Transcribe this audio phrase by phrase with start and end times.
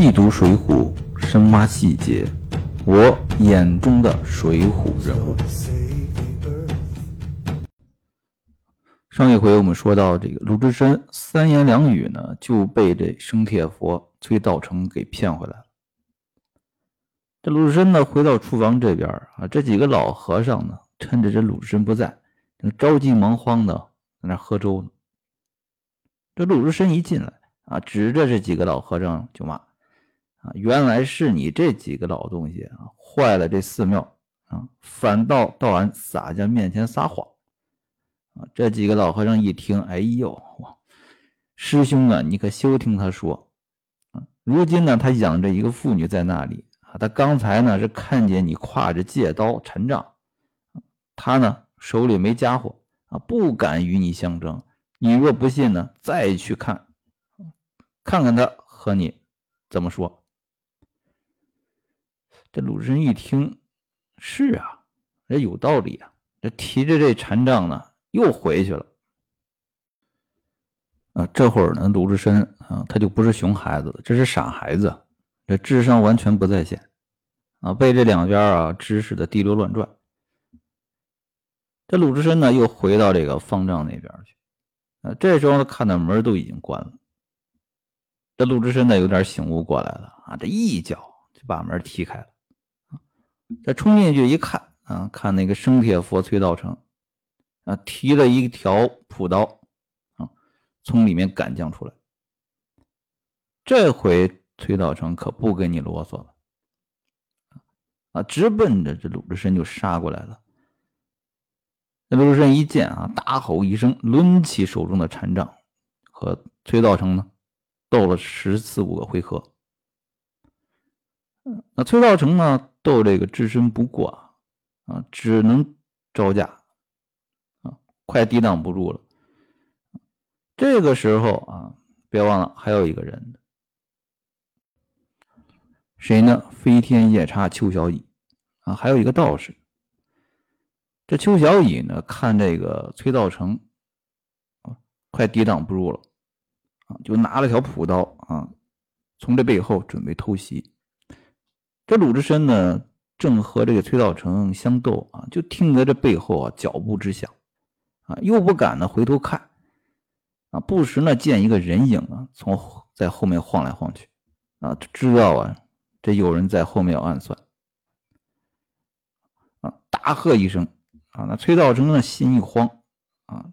[0.00, 0.94] 细读《水浒》，
[1.26, 2.24] 深挖细节，
[2.86, 5.34] 我眼中的水浒人物。
[9.10, 15.64] 上一回我们说到，这个鲁智深三言两语呢就被这生铁佛崔道成给骗回来了。
[17.42, 22.16] 这鲁智深呢回到厨房这边啊，这几个老和尚呢趁着这鲁智深不在，
[22.60, 23.74] 正着急忙慌的
[24.22, 24.90] 在那喝粥呢。
[26.36, 27.32] 这鲁智深一进来
[27.64, 29.60] 啊，指着这几个老和尚就骂
[30.38, 34.16] ：“啊，原来是你这几个老东西啊，坏了这寺庙
[34.46, 37.26] 啊，反倒到俺洒家面前撒谎。”
[38.54, 40.40] 这几个老和尚一听，哎呦，
[41.56, 43.50] 师兄啊，你可休听他说，
[44.44, 50.14] 如今呢，他养着一个妇女在那里啊，他刚才呢是看见你挎着戒刀禅杖，
[51.16, 52.76] 他呢手里没家伙
[53.08, 54.62] 啊，不敢与你相争。
[54.98, 56.86] 你若不信呢，再去看，
[58.04, 59.20] 看看他和你
[59.68, 60.17] 怎么说。
[62.58, 63.56] 这鲁智深一听，
[64.16, 64.80] 是啊，
[65.28, 67.84] 这有道理啊，这提着这禅杖呢。
[68.10, 68.84] 又回去了
[71.12, 71.28] 啊！
[71.32, 74.92] 这会儿呢，鲁智深啊，他就不是熊孩子了，这是傻孩子，
[75.46, 76.90] 这智商完全不在线
[77.60, 79.88] 啊，被这两边啊指使的滴溜乱转。
[81.86, 84.34] 这鲁智深呢，又回到这个方丈那边去
[85.02, 85.14] 啊。
[85.20, 86.92] 这时候呢，看到门都已经关了，
[88.36, 92.26] 这鲁智深呢，有点醒悟过来了啊，这一脚就把门踢开了
[93.64, 93.72] 他。
[93.72, 96.76] 冲进去一看啊，看那个生铁佛崔道成。
[97.64, 99.42] 啊，提了一条朴刀，
[100.14, 100.30] 啊，
[100.82, 101.92] 从里面赶将出来。
[103.62, 106.34] 这回崔道成可不跟你啰嗦了，
[108.12, 110.40] 啊，直奔着这鲁智深就杀过来了。
[112.08, 115.54] 那鲁智深一见啊，大吼一声，抡起手中的禅杖，
[116.10, 117.30] 和崔道成呢
[117.90, 119.52] 斗了十四五个回合。
[121.74, 124.08] 那崔道成呢斗这个智深不过
[124.86, 125.74] 啊，只能
[126.12, 126.44] 招架
[127.62, 127.78] 啊。
[128.06, 129.00] 快抵挡不住了。
[130.56, 131.74] 这个时候啊，
[132.08, 133.34] 别忘了还有一个人，
[135.96, 136.44] 谁呢？
[136.50, 138.04] 飞天夜叉邱小乙
[138.60, 139.56] 啊，还有一个道士。
[141.06, 143.60] 这邱小乙呢，看这个崔道成
[144.62, 144.76] 啊，
[145.10, 146.00] 快抵挡不住了
[146.86, 148.48] 啊，就拿了条朴刀啊，
[149.18, 150.72] 从这背后准备偷袭。
[151.88, 152.84] 这鲁智深呢，
[153.16, 157.32] 正和这个崔道成相斗啊，就听得这背后啊脚步之响。
[158.02, 159.50] 啊，又不敢呢回头看，
[160.50, 162.58] 啊，不时呢见一个人影啊从
[162.94, 164.06] 在后面晃来晃去，
[164.60, 165.56] 啊，知道啊
[166.02, 167.38] 这有人在后面要暗算，
[169.62, 170.68] 啊，大喝一声，
[171.08, 172.68] 啊，那崔道成呢心一慌，
[173.24, 173.46] 啊，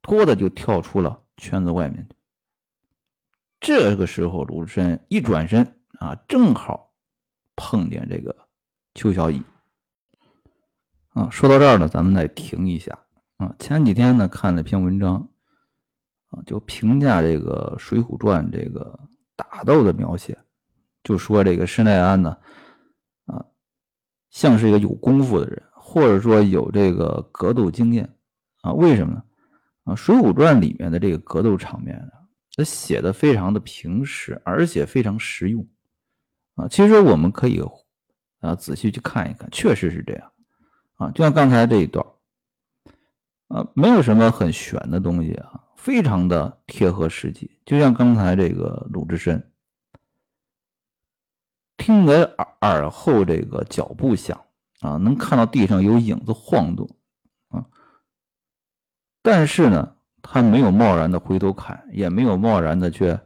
[0.00, 2.08] 拖的就跳出了圈子外面。
[3.60, 6.85] 这个时候，鲁智深一转身，啊，正好
[7.56, 8.34] 碰见这个
[8.94, 9.42] 邱小乙。
[11.14, 12.96] 啊，说到这儿呢，咱们再停一下。
[13.38, 15.16] 啊，前几天呢看了篇文章，
[16.28, 18.98] 啊，就评价这个《水浒传》这个
[19.34, 20.38] 打斗的描写，
[21.02, 22.36] 就说这个施耐庵呢，
[23.24, 23.44] 啊，
[24.30, 28.14] 像是一个有功夫的人，或者说有这个格斗经验，
[28.62, 29.22] 啊，为什么呢？
[29.84, 32.12] 啊，《水浒传》里面的这个格斗场面呢，
[32.54, 35.66] 它写的非常的平实，而且非常实用，
[36.56, 37.62] 啊，其实我们可以
[38.40, 40.32] 啊仔细去看一看，确实是这样，
[40.96, 42.04] 啊，就像刚才这一段。
[43.48, 47.60] 啊，没有什么很玄的东西啊，非常的贴合实际。
[47.64, 49.52] 就像刚才这个鲁智深，
[51.76, 54.44] 听得耳耳后这个脚步响
[54.80, 56.90] 啊，能看到地上有影子晃动
[57.50, 57.64] 啊，
[59.22, 63.16] 但是呢，他没有贸然的回头看，也没有贸然的去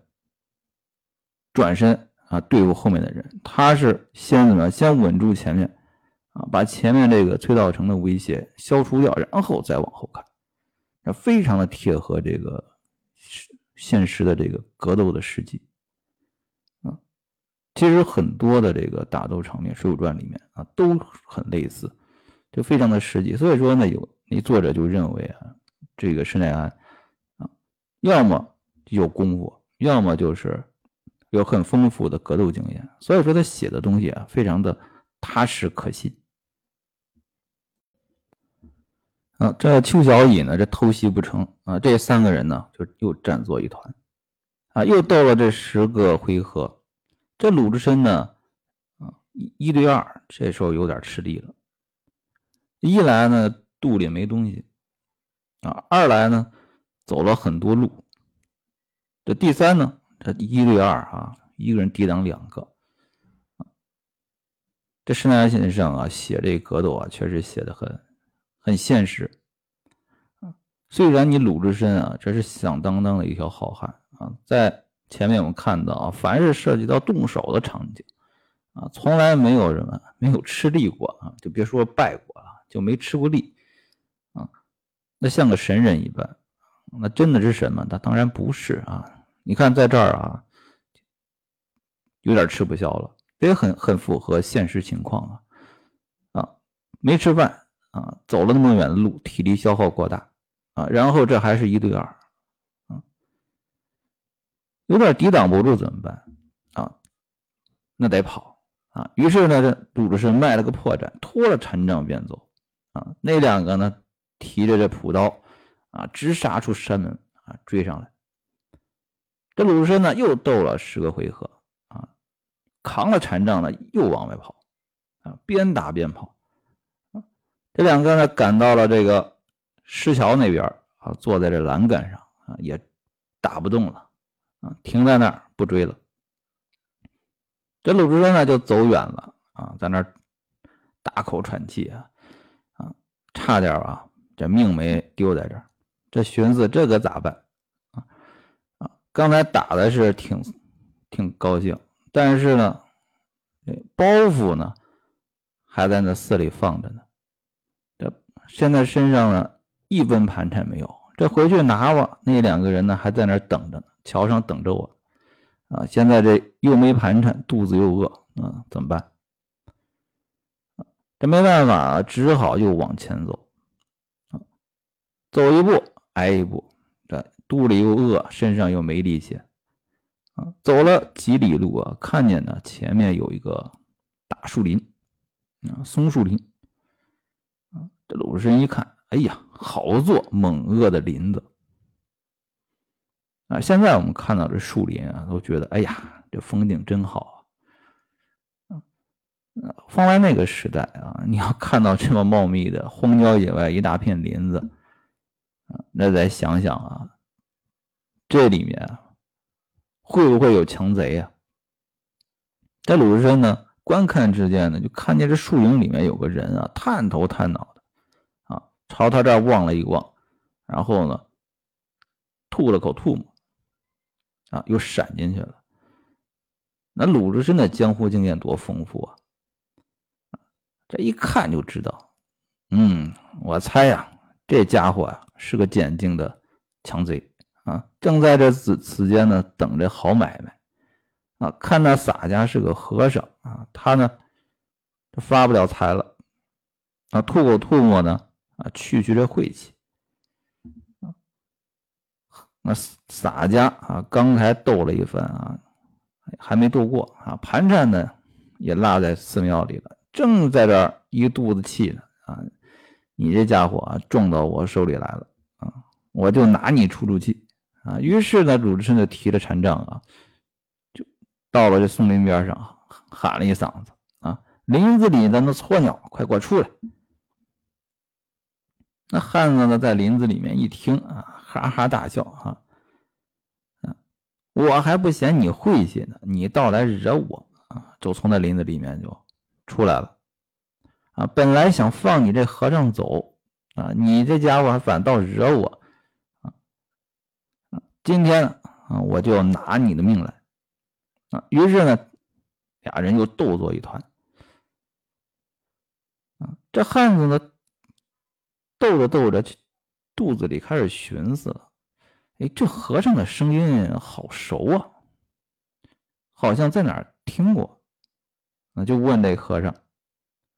[1.55, 4.71] 转身啊对付后面的人，他是先怎么样？
[4.71, 5.77] 先稳住前面。
[6.33, 10.25] 啊，把前面这个崔道成的威胁消除掉，然后再往后看，
[11.03, 12.65] 那非常的贴合这个
[13.75, 15.61] 现实的这个格斗的实际。
[16.83, 16.97] 啊，
[17.75, 21.93] 其实很多的这个打斗场面，《水浒传》里面啊都很类似，
[22.53, 23.37] 就非常的实际。
[23.37, 25.57] 所以说呢，有那作者就认为啊，
[25.97, 26.73] 这个施耐庵
[27.39, 27.51] 啊，
[28.03, 28.55] 要么
[28.85, 30.63] 有功夫，要么就是
[31.31, 32.89] 有很丰富的格斗经验。
[33.01, 34.79] 所以说他写的东西啊，非常的
[35.21, 36.17] 踏实可信。
[39.39, 43.95] 啊，这邱小乙呢，这偷袭不成啊，这三个人呢就又战作一团，
[44.75, 46.83] 啊，又斗了这十个回合，
[47.39, 48.35] 这鲁智深呢，
[48.99, 51.55] 啊，一一对二，这时候有点吃力了。
[52.81, 53.49] 一来呢
[53.81, 54.67] 肚里没东西，
[55.63, 56.53] 啊，二来呢
[57.07, 58.05] 走了很多路，
[59.25, 62.69] 这第三呢，他一对二啊，一个人抵挡两个。
[65.05, 68.01] 这施耐庵先生啊，写这格斗啊，确实写的很
[68.59, 69.31] 很现实。
[70.91, 78.05] 虽然你鲁智深啊，这是响当当的一条好汉啊，在前面我们看到啊，凡是涉及到动手的场景
[78.75, 83.57] 啊，从来没有什么没有吃力过啊，就别说败过了，就没吃过力
[84.33, 84.49] 啊，
[85.19, 86.37] 那像个神人一般。
[86.93, 87.87] 那真的是神吗？
[87.89, 89.20] 那当然不是啊！
[89.43, 90.45] 你看在这儿啊，
[92.23, 95.43] 有点吃不消了，这也很很符合现实情况
[96.33, 96.49] 啊啊！
[97.01, 100.31] 没吃饭啊，走了那么远的路，体力消耗过大
[100.75, 102.05] 啊，然后这还是一对二
[102.87, 103.03] 啊，
[104.87, 106.25] 有点抵挡不住怎么办
[106.75, 106.95] 啊？
[107.97, 109.11] 那得跑啊！
[109.15, 112.49] 于是呢，这鲁智深卖了个破绽，脱了禅杖便走
[112.93, 113.15] 啊。
[113.21, 114.03] 那两个呢，
[114.39, 115.41] 提着这朴刀。
[115.93, 118.10] 啊，直杀出山门啊，追上来。
[119.61, 121.51] 这鲁智深呢，又斗了十个回合
[121.89, 122.09] 啊，
[122.83, 124.57] 扛了禅杖呢，又往外跑
[125.21, 126.35] 啊，边打边跑
[127.13, 127.23] 啊。
[127.75, 129.37] 这两个呢，赶到了这个
[129.85, 130.65] 石桥那边
[130.97, 132.81] 啊，坐在这栏杆上啊，也
[133.43, 134.09] 打不动了
[134.63, 135.95] 啊，停在那儿不追了。
[137.83, 140.15] 这鲁智深呢，就走远了啊，在那儿
[141.03, 142.09] 大口喘气啊
[142.79, 142.95] 啊，
[143.35, 144.07] 差点啊，
[144.39, 145.67] 这命没丢在这儿。
[146.11, 147.45] 这寻思这可咋办！
[149.13, 150.43] 刚才打的是挺
[151.11, 151.79] 挺高兴，
[152.13, 152.81] 但是呢，
[153.97, 154.75] 包袱呢
[155.65, 157.03] 还在那寺里放着呢。
[157.99, 158.13] 这
[158.47, 159.51] 现在身上呢
[159.89, 162.19] 一分盘缠没有，这回去拿吧。
[162.23, 164.97] 那两个人呢还在那等着呢，桥上等着我
[165.69, 165.87] 啊！
[165.87, 168.07] 现在这又没盘缠，肚子又饿
[168.43, 169.11] 啊，怎么办？
[171.19, 173.49] 这没办法，只好又往前走
[175.31, 175.83] 走一步。
[176.15, 176.70] 挨一步，
[177.51, 179.41] 肚里又饿，身上又没力气
[180.35, 180.55] 啊！
[180.63, 183.73] 走了几里路啊，看见呢前面有一个
[184.29, 184.79] 大树林
[185.63, 186.37] 啊，松树林
[187.73, 187.91] 啊。
[188.07, 191.43] 这鲁智深一看，哎呀，好座猛饿的林子
[193.49, 193.61] 啊！
[193.61, 197.47] 现在我们看到这树林啊，都觉得哎呀，这风景真好
[198.69, 198.79] 啊！
[199.89, 204.71] 放在那个时代啊，你要看到这么茂密的荒郊野外一大片林子。
[205.93, 207.09] 那再想想啊，
[208.31, 208.99] 这里面
[210.03, 211.33] 会不会有强贼呀？
[212.83, 217.83] 这鲁智深呢，观看之间呢，就看见这树影里面有个人啊，探头探脑的
[218.55, 220.15] 啊，朝他这儿望了一望，
[220.65, 221.27] 然后呢，
[222.51, 223.35] 吐了口唾沫
[224.51, 225.65] 啊，又闪进去了。
[226.93, 229.17] 那鲁智深的江湖经验多丰富啊！
[230.87, 232.13] 这一看就知道，
[232.71, 233.13] 嗯，
[233.43, 234.09] 我猜呀，
[234.47, 235.27] 这家伙啊。
[235.43, 236.43] 是个简净的
[236.85, 237.30] 强贼，
[238.01, 240.59] 正在这此此间呢，等着好买卖
[241.47, 241.51] 啊。
[241.61, 244.11] 看那洒家是个和尚啊，他呢，
[245.13, 246.17] 发不了财了
[247.11, 248.19] 啊，吐口唾沫呢
[248.57, 249.75] 啊，去去这晦气
[252.63, 252.75] 那
[253.09, 255.59] 洒家啊，刚才斗了一番啊，
[256.39, 258.11] 还没斗过啊，盘缠呢
[258.59, 262.39] 也落在寺庙里了，正在这一肚子气呢啊，
[263.15, 265.27] 你这家伙啊，撞到我手里来了。
[265.59, 265.73] 啊
[266.13, 267.47] 我就拿你出出气
[267.85, 267.99] 啊！
[268.01, 270.03] 于是呢，鲁智深就提着禅杖啊，
[270.93, 271.05] 就
[271.51, 272.79] 到了这松林边上，
[273.11, 276.69] 喊了一嗓子啊：“林子里的那错鸟，快给我出来！”
[279.09, 282.61] 那汉子呢，在林子里面一听啊，哈哈大笑啊！
[284.53, 287.97] 我还不嫌你晦气呢，你倒来惹我啊！
[288.01, 289.25] 就从那林子里面就
[289.67, 290.17] 出来了
[291.13, 291.27] 啊！
[291.29, 293.39] 本来想放你这和尚走
[293.75, 295.80] 啊，你这家伙还反倒惹我。
[298.11, 298.45] 今天
[298.89, 300.43] 啊，我就要拿你的命来
[301.31, 301.45] 啊！
[301.49, 302.11] 于是呢，
[302.81, 304.03] 俩人又斗作一团
[306.39, 306.59] 啊。
[306.73, 307.39] 这汉子呢，
[308.81, 309.45] 斗着斗着，
[310.17, 311.69] 肚子里开始寻思了：
[312.39, 314.91] 哎，这和尚的声音好熟啊，
[316.33, 317.81] 好像在哪儿听过
[318.75, 318.85] 啊。
[318.85, 319.73] 就问这和尚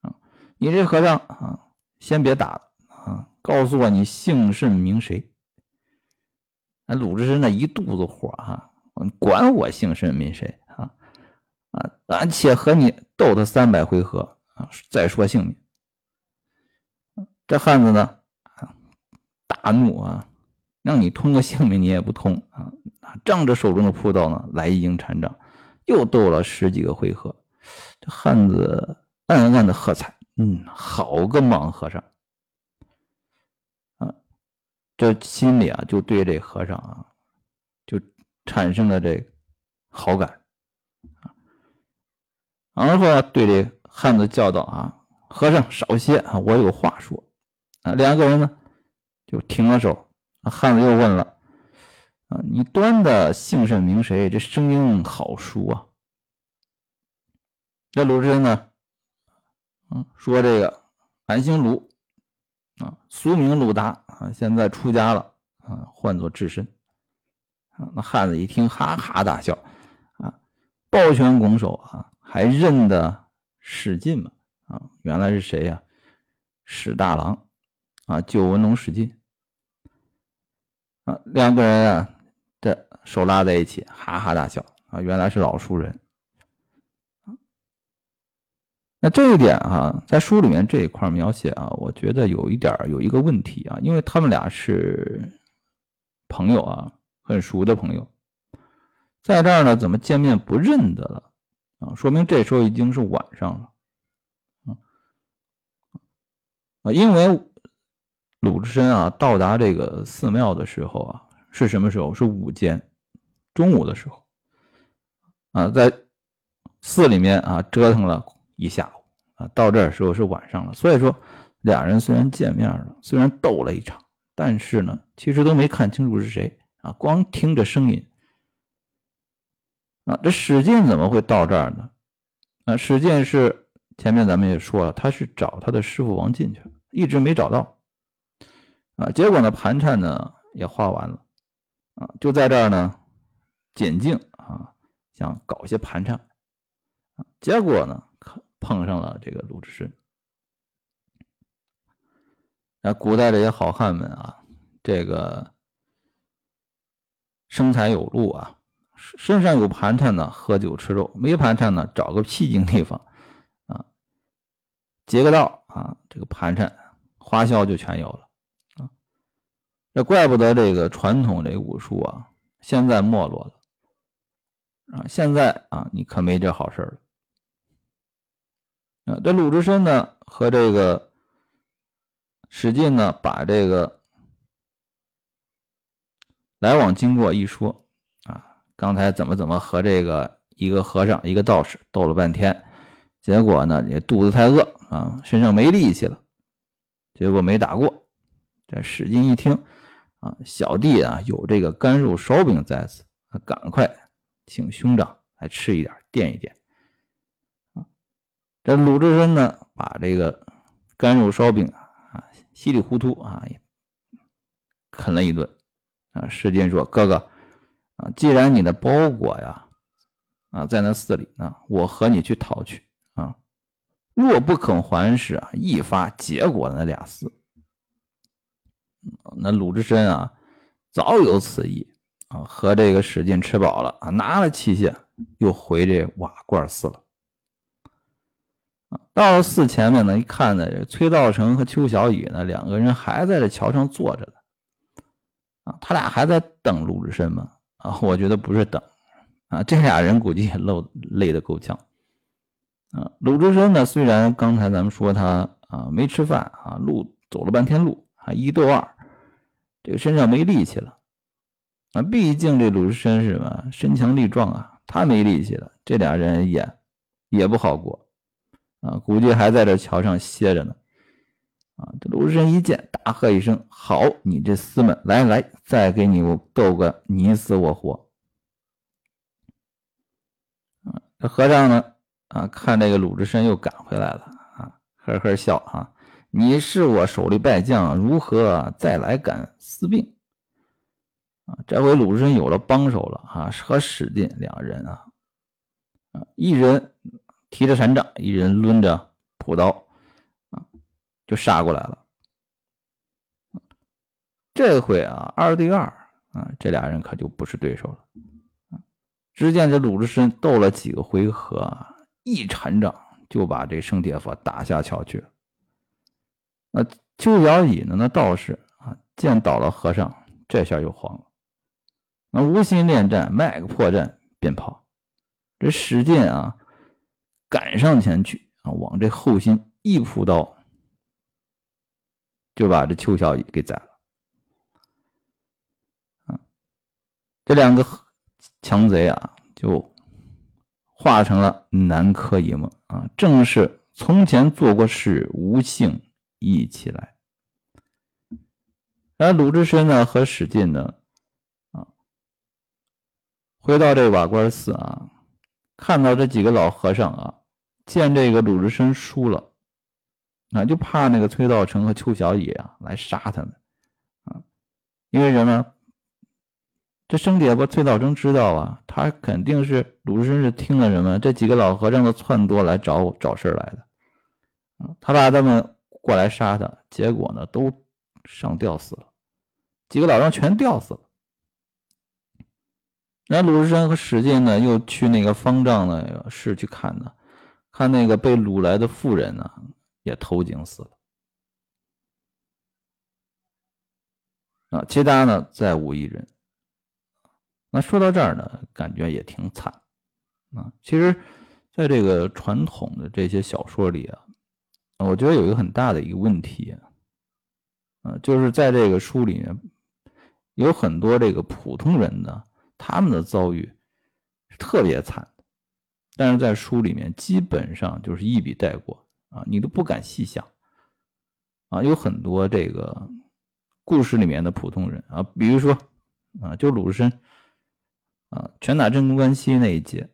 [0.00, 0.14] 啊
[0.56, 1.68] ：“你这和尚啊，
[1.98, 5.28] 先别打啊，告诉我你姓甚名谁？”
[6.94, 8.70] 鲁智深那一肚子火啊，
[9.18, 10.90] 管我姓甚名谁啊
[11.72, 11.90] 啊！
[12.06, 15.56] 俺且和你斗他三百回合啊，再说性命。
[17.46, 18.18] 这汉子呢，
[19.46, 20.26] 大怒啊，
[20.82, 22.72] 让你通个性命你也不通啊！
[23.24, 25.34] 仗着手中的朴刀呢，来一应禅杖，
[25.86, 27.34] 又斗了十几个回合。
[28.00, 28.96] 这汉子
[29.26, 32.02] 暗暗的喝彩，嗯，好个莽和尚！
[35.02, 37.04] 这心里啊，就对这和尚啊，
[37.86, 38.00] 就
[38.46, 39.20] 产生了这
[39.90, 40.40] 好感
[42.72, 44.96] 然后对这汉子叫道：“啊，
[45.28, 47.20] 和尚少歇啊，我有话说。”
[47.82, 48.56] 啊，两个人呢
[49.26, 50.08] 就停了手。
[50.44, 51.36] 汉子又问了
[52.30, 54.30] ：“啊，你端的姓甚名谁？
[54.30, 55.86] 这声音好熟啊！”
[57.90, 58.70] 这鲁智深呢，
[59.90, 60.84] 嗯，说这个
[61.26, 61.91] 俺姓鲁，
[62.78, 66.66] 啊，俗名鲁达啊，现在出家了啊，唤作智深。
[67.70, 69.58] 啊，那汉子一听，哈哈大笑，
[70.18, 70.32] 啊，
[70.90, 73.24] 抱拳拱手啊，还认得
[73.60, 74.30] 史进吗？
[74.66, 75.82] 啊，原来是谁呀？
[76.64, 77.46] 史大郎
[78.06, 79.18] 啊，救文龙史进。
[81.04, 82.08] 啊，两个人啊，
[82.60, 85.98] 这手拉在一起，哈哈大笑啊，原来是老熟人。
[89.02, 95.20] 那这一点啊，在书里面这一块描写啊，我觉得有一点有一个问题啊，因为他们俩是
[96.28, 96.90] 朋友啊。
[97.24, 98.06] 很熟的朋友，
[99.22, 101.22] 在这儿呢，怎么见面不认得了
[101.78, 101.94] 啊？
[101.94, 103.72] 说明这时候已经是晚上
[104.66, 104.76] 了，
[106.82, 106.92] 啊！
[106.92, 107.40] 因为
[108.40, 112.12] 鲁智深啊到达这个寺庙的时候啊，是什么时候？
[112.12, 112.90] 是午间，
[113.54, 114.20] 中午的时候
[115.52, 115.96] 啊，在
[116.80, 119.00] 寺里面啊折腾了一下午
[119.42, 120.72] 啊，到这儿时候是晚上了。
[120.72, 121.14] 所以说，
[121.60, 124.02] 俩人虽然见面了，虽然斗了一场，
[124.34, 126.58] 但是呢，其实都没看清楚是谁。
[126.82, 128.04] 啊，光听着声音，
[130.04, 131.90] 啊，这史进怎么会到这儿呢？
[132.64, 137.78] 啊，史进是前面咱们也说了，他是找他的师傅王进去了，一直没找到，
[138.96, 141.24] 啊，结果呢，盘缠呢也画完了，
[141.94, 142.98] 啊，就在这儿呢，
[143.76, 144.74] 简静啊，
[145.14, 146.16] 想搞一些盘缠，
[147.14, 148.02] 啊，结果呢，
[148.62, 149.92] 碰上了这个鲁智深，
[152.80, 154.42] 那，古代这些好汉们啊，
[154.82, 155.52] 这个。
[157.48, 158.56] 生财有路啊，
[158.96, 162.98] 身上有盘缠呢，喝酒吃肉；没盘缠呢，找个僻静地方
[163.66, 163.84] 啊，
[165.04, 166.74] 劫个道啊，这个盘缠
[167.18, 168.26] 花销就全有了
[168.76, 168.88] 啊。
[169.92, 172.30] 这怪不得这个传统这武术啊，
[172.62, 175.04] 现在没落了啊。
[175.06, 176.98] 现在啊，你可没这好事了
[179.04, 179.20] 啊。
[179.24, 181.10] 这鲁智深呢和这个
[182.48, 183.98] 史进呢，把这个。
[186.58, 187.84] 来往经过一说，
[188.22, 192.64] 啊，刚才怎么怎么和这个一个和尚一个道士斗了半天，
[193.20, 196.22] 结果呢也肚子太饿啊，身上没力气了，
[197.14, 198.06] 结果没打过。
[198.68, 199.60] 这史进一听，
[200.20, 203.02] 啊，小弟啊有这个干肉烧饼在此，
[203.44, 203.92] 赶快
[204.46, 206.56] 请兄长来吃一点垫一垫。
[208.62, 210.46] 这鲁智深呢把这个
[210.96, 213.44] 干肉烧饼啊稀里糊涂啊
[214.90, 215.48] 啃了一顿。
[216.12, 217.14] 啊，史进说：“哥哥，
[217.96, 219.66] 啊，既然你的包裹呀，
[220.50, 223.34] 啊，在那寺里啊，我和你去讨去啊。
[224.12, 227.32] 若不肯还使啊，一发结果那俩字。
[229.34, 230.30] 那鲁智深啊，
[230.90, 231.96] 早有此意
[232.28, 234.94] 啊，和这个史进吃饱了啊，拿了器械，
[235.38, 237.01] 又回这瓦罐寺了。
[239.14, 244.32] 到了寺前面呢，一看呢，崔道成和邱小雨呢，两个人还在这桥上坐着呢。”
[245.64, 247.48] 啊，他俩还在等鲁智深吗？
[247.76, 248.82] 啊，我觉得不是等，
[249.48, 251.78] 啊，这俩人估计也累累得够呛。
[252.92, 258.88] 啊，鲁智深呢，虽然刚才咱们说他啊没吃饭啊，路走了半天路啊一斗二，
[259.82, 260.98] 这个身上没力气了。
[261.92, 266.68] 啊，毕竟这鲁智深是什么，身强力壮啊，他没力气了，这俩人也
[267.28, 268.01] 也不好过。
[268.82, 270.76] 啊，估计还在这桥上歇着呢。
[271.76, 271.88] 啊！
[271.98, 274.02] 这鲁智深一见，大喝一声：“好！
[274.22, 276.22] 你这厮们，来来，再给你
[276.52, 278.10] 斗个你死我活！”
[280.84, 281.82] 啊，这和尚呢？
[282.28, 284.20] 啊，看这个鲁智深又赶回来了，
[284.56, 285.90] 啊，呵呵笑啊！
[286.30, 290.14] 你是我手里败将，如何再来敢私并？
[291.46, 293.50] 啊，这回鲁智深有了帮手了啊！
[293.64, 295.06] 和史进两人啊，
[296.12, 296.94] 啊，一人
[297.52, 299.68] 提着禅杖，一人抡着朴刀。
[300.50, 300.58] 啊
[301.24, 301.98] 就杀过来了，
[304.52, 305.82] 这回啊，二对二
[306.32, 308.80] 啊，这俩人可就不是对手了。
[309.32, 311.74] 只见这鲁智深斗了几个回合，
[312.24, 312.94] 一禅杖
[313.30, 315.30] 就把这圣铁佛打下桥去了。
[316.70, 316.84] 那
[317.16, 317.94] 邱小乙呢？
[317.96, 320.14] 那道士啊，见倒了和尚，
[320.48, 321.26] 这下又慌了。
[322.30, 324.84] 那无心恋战，卖个破绽便跑。
[325.58, 326.58] 这史进啊，
[327.52, 330.56] 赶上前去啊，往这后心一扑刀。
[332.54, 333.74] 就把这邱小乙给宰
[336.26, 336.38] 了。
[337.46, 337.84] 这两个
[338.60, 339.94] 强贼啊，就
[340.84, 346.02] 化成了南柯一梦啊，正是从前做过事，无幸
[346.38, 347.16] 一起来。
[349.16, 350.94] 而鲁智深呢和史进呢，
[351.70, 351.88] 啊，
[353.60, 355.10] 回到这瓦官寺啊，
[355.78, 357.40] 看到这几个老和尚啊，
[357.86, 359.50] 见这个鲁智深输了，
[360.52, 363.52] 啊，就怕那个崔道成和邱小野啊来杀他们，
[364.24, 364.42] 啊，
[365.10, 365.66] 因为什么？
[367.08, 373.86] 这生铁不崔道成知道啊，他肯定是鲁智深是听了什么这几个老和尚的撺掇来找找事来的，
[374.78, 377.70] 啊，他怕他们过来杀他，结果呢都
[378.24, 379.08] 上吊死了。
[379.90, 381.00] 几个老人全吊死了。
[383.28, 387.12] 那鲁智深和史进呢，又去那个方丈那个室去看呢，
[387.82, 389.50] 他那个被掳来的妇人呢，
[390.04, 390.90] 也投井死了。
[394.70, 396.24] 啊，其他呢再无一人。
[397.70, 399.82] 那说到这儿呢，感觉也挺惨
[400.54, 400.72] 啊。
[400.80, 401.20] 其实，
[401.72, 404.24] 在这个传统的这些小说里啊，
[404.98, 406.72] 我觉得有一个很大的一个问题
[408.02, 409.60] 啊，就是在这个书里面。
[410.54, 412.44] 有很多这个普通人呢，
[412.78, 413.72] 他们的遭遇
[414.58, 415.31] 特别惨，
[416.16, 420.46] 但是在书里面基本上就是一笔带过啊，你都不敢细想
[421.68, 421.82] 啊。
[421.82, 423.08] 有很多这个
[423.84, 425.76] 故事里面的普通人啊，比如说
[426.40, 427.12] 啊，就鲁智深
[428.30, 430.08] 啊，拳打镇关西那一节，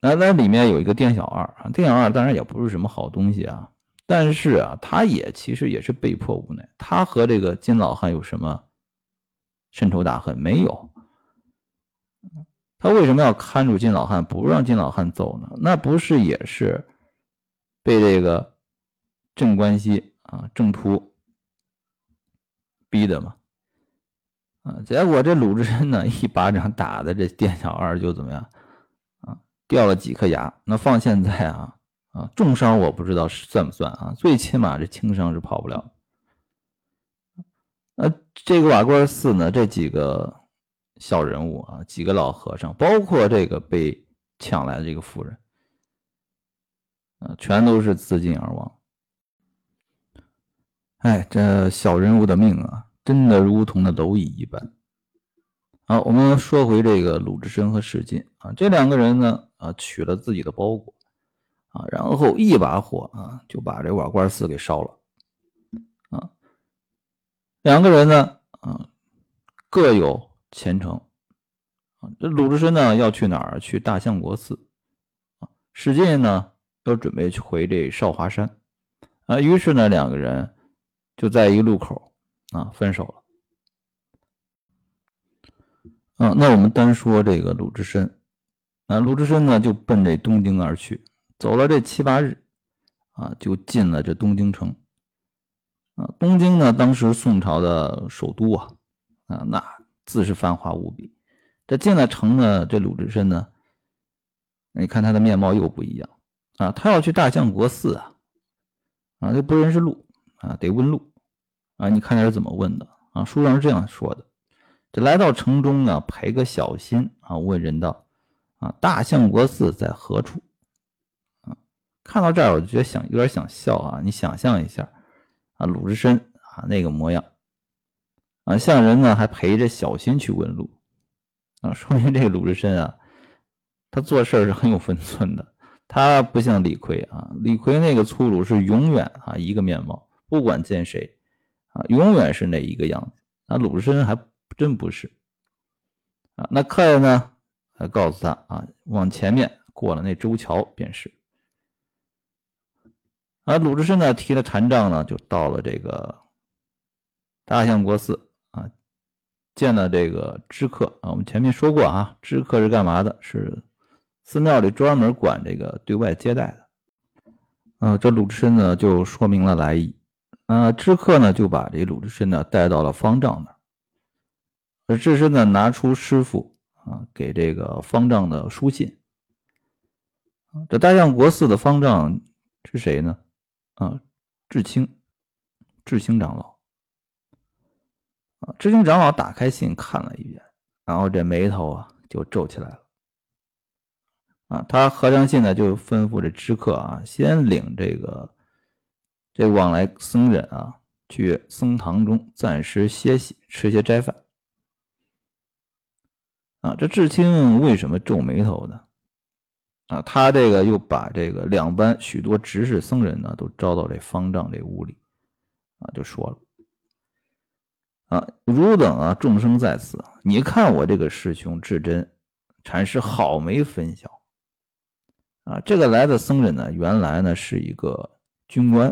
[0.00, 3.70] 那那里面有一个店小二啊，店小二当然也不是什么好东西啊，
[4.06, 8.64] 但是啊，他也其实也是被迫无奈，他和这个金老汉有什么？
[9.70, 10.88] 深仇大恨没有，
[12.84, 15.50] 他为什么要看住金老汉，不让金老汉走呢？
[15.56, 16.86] 那不是也是
[17.82, 18.56] 被这个
[19.34, 21.14] 镇关西啊郑突
[22.90, 23.36] 逼的吗？
[24.64, 28.46] 啊，结果这鲁智深呢一巴掌打的这店小二就怎么样
[29.22, 29.38] 啊？
[29.66, 30.52] 掉了几颗牙。
[30.64, 31.76] 那放现在啊
[32.10, 34.12] 啊重伤我不知道是算不算啊？
[34.14, 35.90] 最起码这轻伤是跑不了。
[37.94, 39.50] 那这个瓦罐寺呢？
[39.50, 40.43] 这几个
[41.06, 44.06] 小人物啊，几个老和尚，包括这个被
[44.38, 45.36] 抢来的这个妇人，
[47.18, 48.78] 啊，全都是自尽而亡。
[51.00, 54.72] 哎，这小人物的命啊，真的如同那蝼蚁一般。
[55.84, 60.94] 好，我们说回这个鲁智深和史进啊，这两个人呢，啊，取了自己的包裹
[61.68, 64.98] 啊，然后一把火啊，就把这瓦罐寺给烧了。
[66.08, 66.30] 啊
[67.60, 68.88] 两个人呢，啊，
[69.68, 70.92] 各有前程，
[71.98, 73.58] 啊，这鲁智深呢要去哪儿？
[73.58, 74.68] 去大相国寺，
[75.40, 76.52] 啊，史进呢
[76.84, 78.56] 要准备去回这少华山，
[79.26, 80.54] 啊，于是呢两个人
[81.16, 82.12] 就在一路口
[82.52, 83.04] 啊分手
[86.18, 88.20] 了，啊，那我们单说这个鲁智深，
[88.86, 91.04] 啊，鲁智深呢就奔这东京而去，
[91.36, 92.44] 走了这七八日，
[93.10, 94.72] 啊，就进了这东京城。
[95.96, 98.68] 啊，东京呢，当时宋朝的首都啊，
[99.26, 99.58] 啊，那
[100.04, 101.14] 自是繁华无比。
[101.66, 103.48] 这进了城呢，这鲁智深呢，
[104.72, 106.08] 你看他的面貌又不一样
[106.58, 106.72] 啊。
[106.72, 108.12] 他要去大相国寺啊，
[109.20, 111.12] 啊，这不认识路啊，得问路
[111.76, 111.88] 啊。
[111.88, 113.24] 你看他是怎么问的啊？
[113.24, 114.26] 书上是这样说的：
[114.92, 118.06] 这来到城中呢，陪个小心啊，问人道：
[118.58, 120.42] 啊，大相国寺在何处？
[121.40, 121.56] 啊，
[122.02, 124.00] 看到这儿，我就觉得想有点想笑啊。
[124.02, 124.88] 你想象一下。
[125.56, 126.16] 啊，鲁智深
[126.56, 127.24] 啊，那个模样
[128.44, 130.70] 啊，像人呢，还陪着小心去问路
[131.62, 132.94] 啊，说明这个鲁智深啊，
[133.90, 135.52] 他做事是很有分寸的。
[135.86, 141.18] 他不像李逵啊，李逵那个粗鲁是永远啊一个面貌，不管见谁
[141.68, 143.22] 啊，永远是那一个样子。
[143.46, 144.18] 那鲁智深还
[144.56, 145.12] 真不是
[146.36, 146.48] 啊。
[146.50, 147.32] 那客人呢，
[147.74, 151.12] 还告诉他啊，往前面过了那周桥便是。
[153.44, 156.18] 而鲁智深呢，提了禅杖呢，就到了这个
[157.44, 158.30] 大相国寺，
[159.54, 161.10] 见了这个知客啊。
[161.10, 163.16] 我们前面说过啊，知客是干嘛的？
[163.20, 163.62] 是
[164.22, 167.86] 寺庙里专门管这个对外接待的。
[167.86, 169.94] 啊，这鲁智深呢就说明了来意。
[170.46, 173.56] 啊，知客呢就把这鲁智深呢带到了方丈那儿。
[174.86, 178.98] 而智深呢拿出师傅啊给这个方丈的书信。
[180.68, 182.20] 这大相国寺的方丈
[182.70, 183.18] 是谁呢？
[183.74, 184.00] 啊，
[184.48, 184.88] 智清，
[185.84, 186.53] 智清长老，
[188.44, 190.42] 啊，智清长老打开信看了一眼，
[190.84, 192.80] 然后这眉头啊就皱起来了。
[194.48, 198.34] 啊，他合上信呢，就吩咐这知客啊，先领这个
[199.32, 200.78] 这往来僧人啊
[201.08, 204.14] 去僧堂中暂时歇息，吃些斋饭。
[206.60, 208.80] 啊，这智青为什么皱眉头呢？
[209.86, 214.96] 啊，他这个又把这个两班许多执事僧人呢，都招到这方丈这屋里，
[215.78, 216.38] 啊，就说了，
[218.08, 222.10] 啊，汝等啊，众生在此，你看我这个师兄智真
[222.62, 224.20] 禅师好没分晓，
[225.44, 228.88] 啊，这个来的僧人呢，原来呢是一个军官，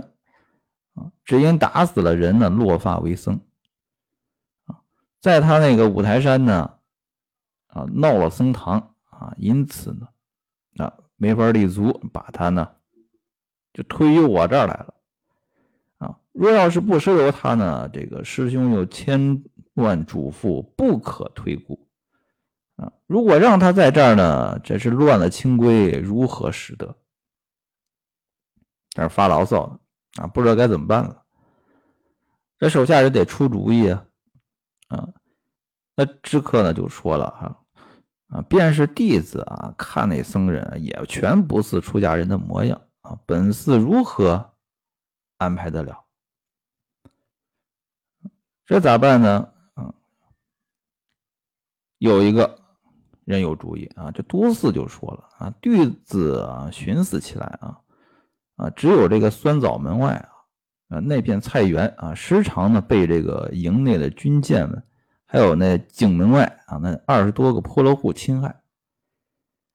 [0.94, 3.40] 啊，只因打死了人呢，落发为僧，
[4.64, 4.80] 啊，
[5.20, 6.74] 在他那个五台山呢，
[7.68, 10.08] 啊，闹了僧堂，啊，因此呢。
[10.78, 12.66] 啊，没法立足，把他呢
[13.74, 14.94] 就推于我这儿来了。
[16.32, 19.42] 若要是不收留他呢，这个师兄有千
[19.74, 21.86] 万嘱咐，不可推故。
[22.76, 26.96] 啊，如果让他在这儿呢，这是乱了清规，如何使得？
[28.90, 29.78] 这是发牢骚呢
[30.22, 31.22] 啊，不知道该怎么办了。
[32.58, 34.04] 这手下人得出主意啊。
[34.88, 35.08] 啊，
[35.94, 37.58] 那知客呢就说了哈。
[38.28, 44.54] 啊，便是弟子啊，看那僧人也全不似出家人的模样啊，本寺如何
[45.36, 46.01] 安排得了？
[48.72, 49.50] 这咋办呢？
[49.74, 49.92] 啊，
[51.98, 52.58] 有一个
[53.26, 57.78] 人有主意啊，这都寺就说了啊，弟子啊，寻思起来啊，
[58.56, 64.82] 啊，只有这个酸枣门外啊，啊那片菜园啊，时常呢被这个营内的军舰们。
[65.26, 68.62] 还有那井门外啊，那二十多个破落户侵害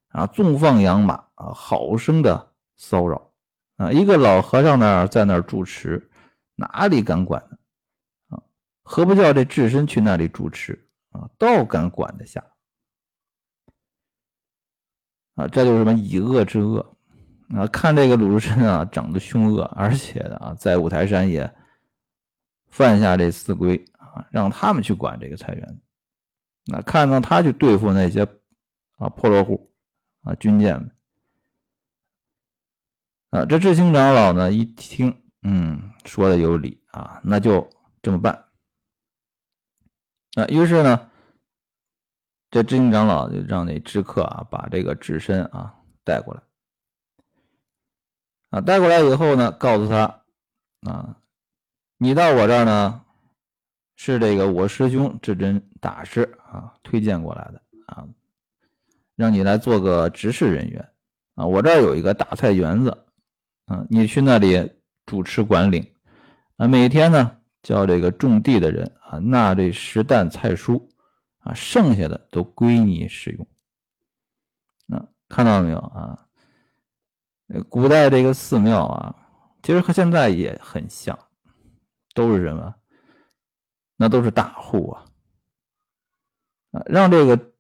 [0.08, 3.32] 啊，纵放养马啊，好生的骚扰
[3.76, 3.92] 啊。
[3.92, 6.10] 一个老和尚那在那儿住持，
[6.56, 7.58] 哪里敢管呢？
[8.90, 11.30] 何不叫这智深去那里主持啊？
[11.38, 12.42] 倒敢管得下
[15.36, 15.46] 啊？
[15.50, 16.96] 这就是什么以恶制恶
[17.50, 17.68] 啊？
[17.68, 21.54] 看这个鲁智深啊，长得凶恶，而且啊，在五台山也
[22.68, 24.26] 犯下这四规啊。
[24.32, 25.82] 让他们去管这个菜园，
[26.68, 28.26] 那看到他去对付那些
[28.96, 29.70] 啊破落户
[30.24, 30.90] 啊军舰们
[33.32, 37.70] 啊，这智兴长老呢一听，嗯，说的有理啊，那就
[38.02, 38.46] 这么办
[40.38, 40.46] 啊。
[40.48, 41.10] 于是呢，
[42.50, 46.42] 这智兴长老就让那知客啊把这个智深啊带过来
[48.52, 50.22] 啊，带过来以后呢，告诉他
[50.84, 51.18] 啊，
[51.98, 53.04] 你到我这儿呢。
[54.00, 56.22] 是这个我师兄智真大师
[56.52, 58.08] 啊推荐过来的啊，
[59.16, 60.88] 让你来做个执事人员
[61.34, 61.48] 啊。
[61.48, 62.96] 我这儿有一个大菜园子
[63.66, 64.72] 啊，你去那里
[65.08, 65.96] 主持管理
[66.58, 66.68] 啊。
[66.68, 70.82] 每天呢叫这个种地的人啊纳这十担菜蔬
[71.40, 73.48] 啊，剩下的都归你使用。
[74.86, 76.28] 那看到没有啊？
[77.70, 79.16] 古代这个寺庙啊，
[79.64, 81.18] 其实和现在也很像，
[82.14, 82.76] 都是什么？
[83.96, 85.06] 那都是大户啊，
[86.72, 87.52] 啊，让这个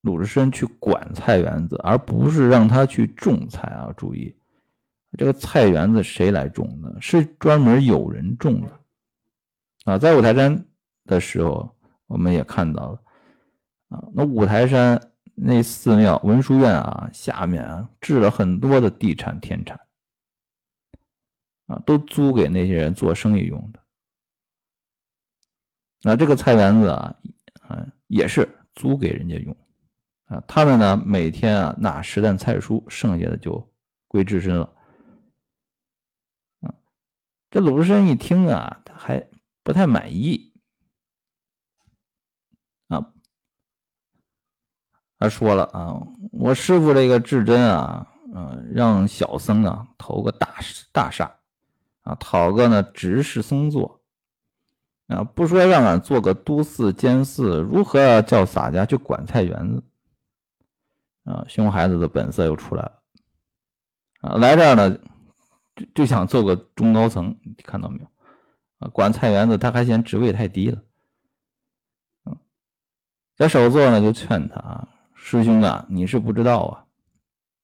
[0.00, 3.92] 鲁智深去管菜园子，而不是让他去种菜啊！
[3.96, 4.34] 注意，
[5.18, 6.90] 这个菜园子谁来种呢？
[7.00, 8.80] 是专门有人种的
[9.84, 9.98] 啊！
[9.98, 10.66] 在五台山
[11.04, 11.74] 的时候，
[12.06, 13.02] 我们也看到了
[13.88, 19.80] 啊，那五台山那寺庙文殊院啊，下面啊置了很多的地产田产
[21.66, 23.80] 啊，都租给那些人做生意用的。
[26.02, 27.16] 那这个菜园子啊，
[27.62, 29.56] 啊也是租给人家用，
[30.26, 33.72] 啊，他们呢每天啊拿十担菜蔬，剩下的就
[34.08, 34.70] 归智深了。
[37.50, 39.28] 这鲁智深一听啊，他还
[39.62, 40.53] 不太满意，
[45.24, 45.96] 他说了啊，
[46.32, 50.56] 我师傅这个至真啊，嗯，让小僧啊投个大
[50.92, 51.34] 大厦，
[52.02, 54.02] 啊，讨个呢执事僧座。
[55.06, 59.82] 啊，不说让俺做个都寺监寺，如何叫洒家去管菜园子？
[61.24, 63.02] 啊，熊孩子的本色又出来了。
[64.20, 64.98] 啊，来这儿呢，
[65.74, 68.06] 就就想做个中高层，你看到没有？
[68.80, 70.82] 啊，管菜园子他还嫌职位太低了。
[72.26, 72.36] 嗯，
[73.36, 74.88] 在首座呢就劝他啊，
[75.26, 76.84] 师兄啊，你是不知道啊，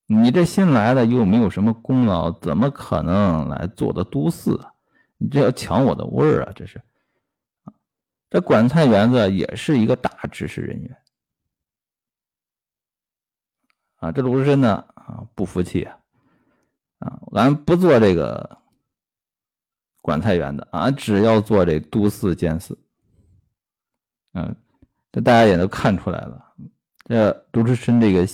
[0.07, 4.73] 你这新来的又没有什么功劳，怎么可能来做的都寺啊？
[5.19, 6.81] 你这要抢我的位儿啊，这是。
[8.31, 10.97] 这管菜园子也是一个大知识人员
[13.97, 14.11] 啊！
[14.11, 15.99] 这鲁智深呢啊不服气啊
[17.01, 17.21] 啊！
[17.33, 18.59] 俺不做这个
[20.01, 22.79] 管菜园子啊，只要做这都寺监寺。
[24.33, 24.57] 嗯，
[25.13, 26.55] 这大家也都看出来了，
[27.11, 28.25] 这鲁智深这个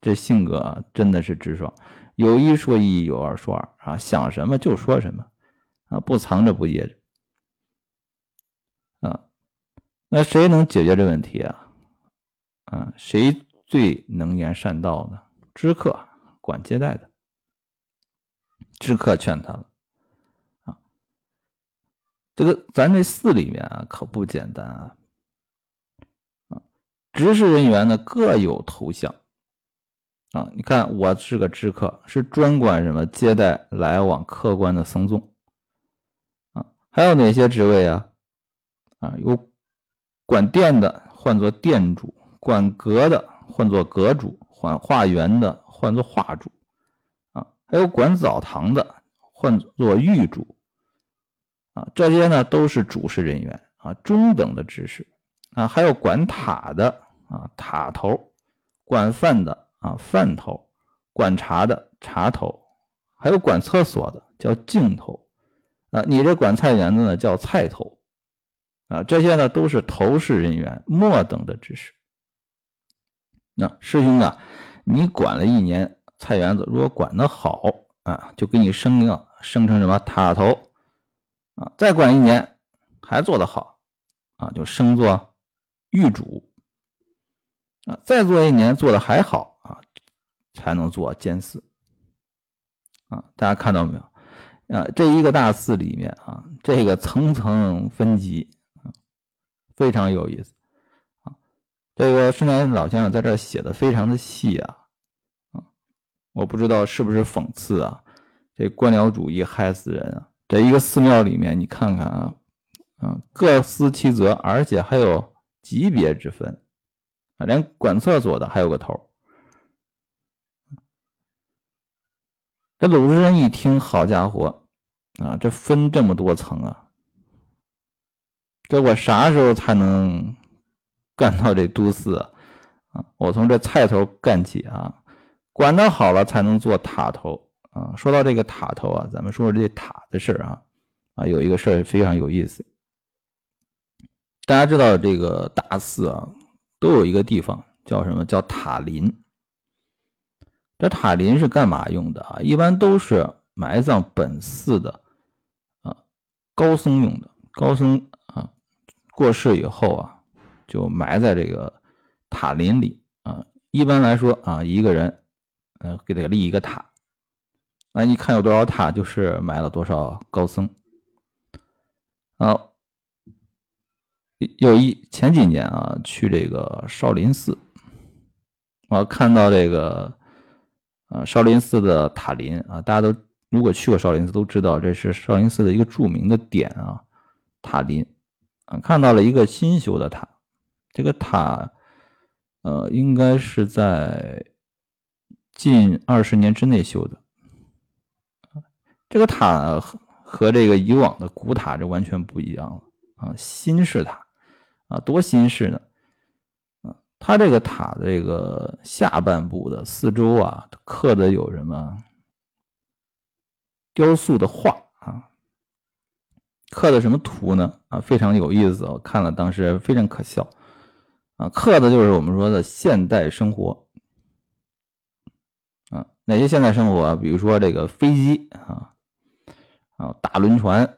[0.00, 1.74] 这性格啊，真的是直爽，
[2.14, 5.26] 有一说一，有二说二啊，想什么就说什么
[5.88, 9.08] 啊，不藏着不掖着。
[9.08, 9.24] 啊，
[10.08, 11.72] 那谁能解决这问题啊？
[12.66, 15.20] 啊，谁最能言善道呢？
[15.52, 15.98] 知客
[16.40, 17.10] 管接待的。
[18.78, 19.68] 知客劝他了
[20.62, 20.78] 啊，
[22.36, 24.96] 这个咱这寺里面啊可不简单啊，
[27.14, 29.14] 执事人员呢各有头像
[30.32, 35.32] 啊，你看我是个知客，是专管什么接待来往客官的僧众
[36.52, 38.08] 啊，还有哪些职位啊？
[38.98, 39.48] 啊，有
[40.26, 46.50] 管店的唤作店主，管阁的唤作阁主，管画园的唤作画主
[47.30, 47.46] 啊。
[47.66, 50.56] 还有管澡堂的，唤作狱主，
[51.74, 55.06] 啊，这些呢都是主事人员啊，中等的执事
[55.52, 55.68] 啊。
[55.68, 57.03] 还有管塔的
[57.34, 58.32] 啊，塔头；
[58.84, 60.68] 管饭的啊，饭头；
[61.12, 62.64] 管茶的茶头；
[63.14, 65.26] 还有管厕所的叫镜头
[65.90, 66.02] 啊。
[66.06, 67.98] 你这管菜园子呢叫菜头
[68.88, 69.02] 啊。
[69.02, 71.92] 这些呢都是头事人员末等的知识。
[73.54, 74.38] 那师兄啊，
[74.84, 75.98] 你管了一年。
[76.16, 77.60] 菜园子如果管得好
[78.04, 80.70] 啊，就给你升了，升成什么塔头
[81.56, 81.72] 啊？
[81.76, 82.56] 再管一年
[83.02, 83.78] 还做得好
[84.36, 85.34] 啊，就升做
[85.90, 86.48] 狱主
[87.86, 87.98] 啊。
[88.04, 89.80] 再做一年做的还好啊，
[90.54, 91.62] 才能做监寺
[93.08, 93.24] 啊。
[93.36, 94.86] 大家看到没有啊？
[94.96, 98.50] 这一个大寺里面啊，这个层层分级
[98.82, 98.92] 啊，
[99.76, 100.54] 非常有意思
[101.22, 101.34] 啊。
[101.94, 104.78] 这个顺年老先生在这写的非常的细啊。
[106.32, 108.02] 我不知道是不是讽刺啊？
[108.56, 110.28] 这官僚主义害死人啊！
[110.48, 112.34] 这一个寺庙里面，你看看啊，
[112.96, 116.60] 啊，各司其责，而且还有级别之分
[117.46, 119.10] 连管厕所的还有个头。
[122.78, 124.66] 这鲁智深一听，好家伙
[125.22, 126.88] 啊，这分这么多层啊！
[128.68, 130.34] 这我啥时候才能
[131.16, 133.04] 干到这都司啊？
[133.16, 135.02] 我从这菜头干起啊！
[135.52, 137.94] 管得好了才能做塔头啊！
[137.96, 140.60] 说到这个塔头啊，咱们说说这塔的事啊
[141.14, 142.66] 啊，有一个事儿非常有意思。
[144.46, 146.28] 大家知道这个大寺啊，
[146.84, 148.26] 都有一个地方叫什么？
[148.26, 149.10] 叫塔林。
[150.78, 152.38] 这塔林是干嘛用的啊？
[152.42, 155.00] 一般都是埋葬本寺的
[155.80, 155.96] 啊
[156.54, 157.30] 高僧用的。
[157.52, 158.50] 高僧啊
[159.12, 160.20] 过世以后啊，
[160.66, 161.72] 就埋在这个
[162.28, 163.46] 塔林里啊。
[163.70, 165.22] 一般来说啊，一个人。
[165.80, 166.92] 呃，给他立一个塔，
[167.92, 170.70] 那你看有多少塔，就是埋了多少高僧。
[172.38, 172.73] 好，
[174.38, 177.56] 有一前几年啊，去这个少林寺，
[178.88, 180.12] 我看到这个，
[181.08, 183.14] 呃，少林寺的塔林啊，大家都
[183.50, 187.02] 如果去过少林寺都知道，这是少林寺的一个著名的点啊，
[187.62, 188.04] 塔林
[188.66, 190.28] 啊，看到了一个新修的塔，
[190.92, 191.72] 这个塔，
[192.62, 194.44] 呃，应该是在。
[195.56, 197.16] 近二十年之内修的，
[199.08, 202.82] 这个塔和和这个以往的古塔就完全不一样了
[203.14, 203.32] 啊！
[203.36, 204.23] 新式塔
[204.88, 205.80] 啊，多新式呢
[206.82, 206.96] 啊！
[207.18, 212.02] 它这个塔的这个下半部的四周啊，刻的有什么
[213.92, 215.28] 雕塑的画啊？
[216.70, 217.80] 刻的什么图呢？
[217.88, 220.48] 啊，非常有意思，我看了当时非常可笑
[221.36, 221.48] 啊！
[221.48, 223.82] 刻的就是我们说的现代生活。
[226.26, 227.14] 哪些现代生活？
[227.16, 228.94] 比如说这个飞机啊，
[229.98, 230.96] 啊，大轮船，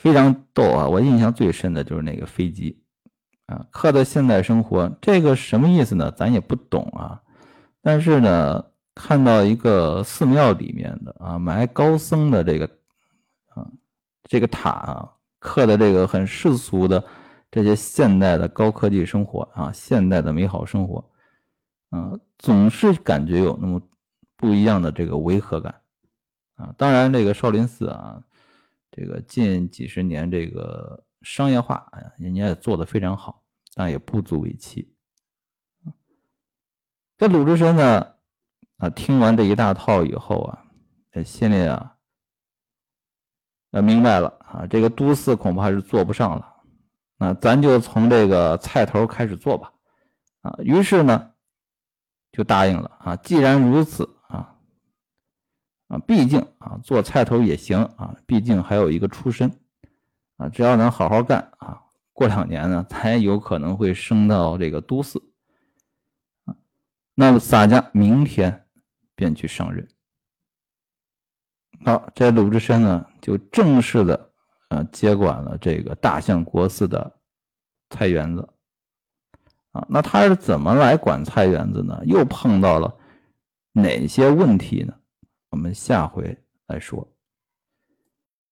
[0.00, 0.88] 非常逗啊！
[0.88, 2.82] 我印象最深的就是那个飞机
[3.44, 6.10] 啊，刻的现代生活，这个什么意思呢？
[6.12, 7.20] 咱也不懂啊。
[7.82, 12.64] 但是呢，看到一个寺庙里面的啊，埋高僧的这个
[13.54, 13.68] 啊，
[14.24, 17.04] 这个塔啊，刻的这个很世俗的
[17.50, 21.04] 这些现代的高科技生活啊，现代的美好生活。
[21.90, 23.78] 啊，总是感觉有那么
[24.38, 25.74] 不一样的这个违和感
[26.56, 26.72] 啊！
[26.78, 28.22] 当然，这个少林寺啊，
[28.90, 33.42] 这个近几十年这个商业化，人家也做的非常好，
[33.74, 34.94] 但也不足为奇。
[37.16, 38.14] 这鲁智深呢，
[38.76, 40.64] 啊，听完这一大套以后啊，
[41.12, 41.96] 这心里啊，
[43.72, 46.56] 呃，明白了啊，这个都寺恐怕是做不上了，
[47.18, 49.72] 那咱就从这个菜头开始做吧，
[50.42, 51.28] 啊，于是呢。
[52.32, 53.16] 就答应了啊！
[53.16, 54.08] 既然如此
[55.90, 59.50] 啊，毕竟啊，做菜头也行啊，毕竟还有一个出身
[60.36, 65.20] 啊，只要能好好干啊，过两年呢，才有可能会升到这个都寺
[66.44, 66.54] 啊。
[67.16, 68.66] 那么洒家明天
[69.16, 69.88] 便去上任。
[71.84, 74.30] 好，这鲁智深呢，就正式的
[74.68, 77.18] 啊接管了这个大相国寺的
[77.88, 78.48] 菜园子
[79.72, 82.00] 啊，那他是怎么来管菜园子呢？
[82.04, 82.96] 又碰到了
[83.72, 84.94] 哪些问题呢？
[85.50, 86.36] 我们下回
[86.68, 87.09] 再说。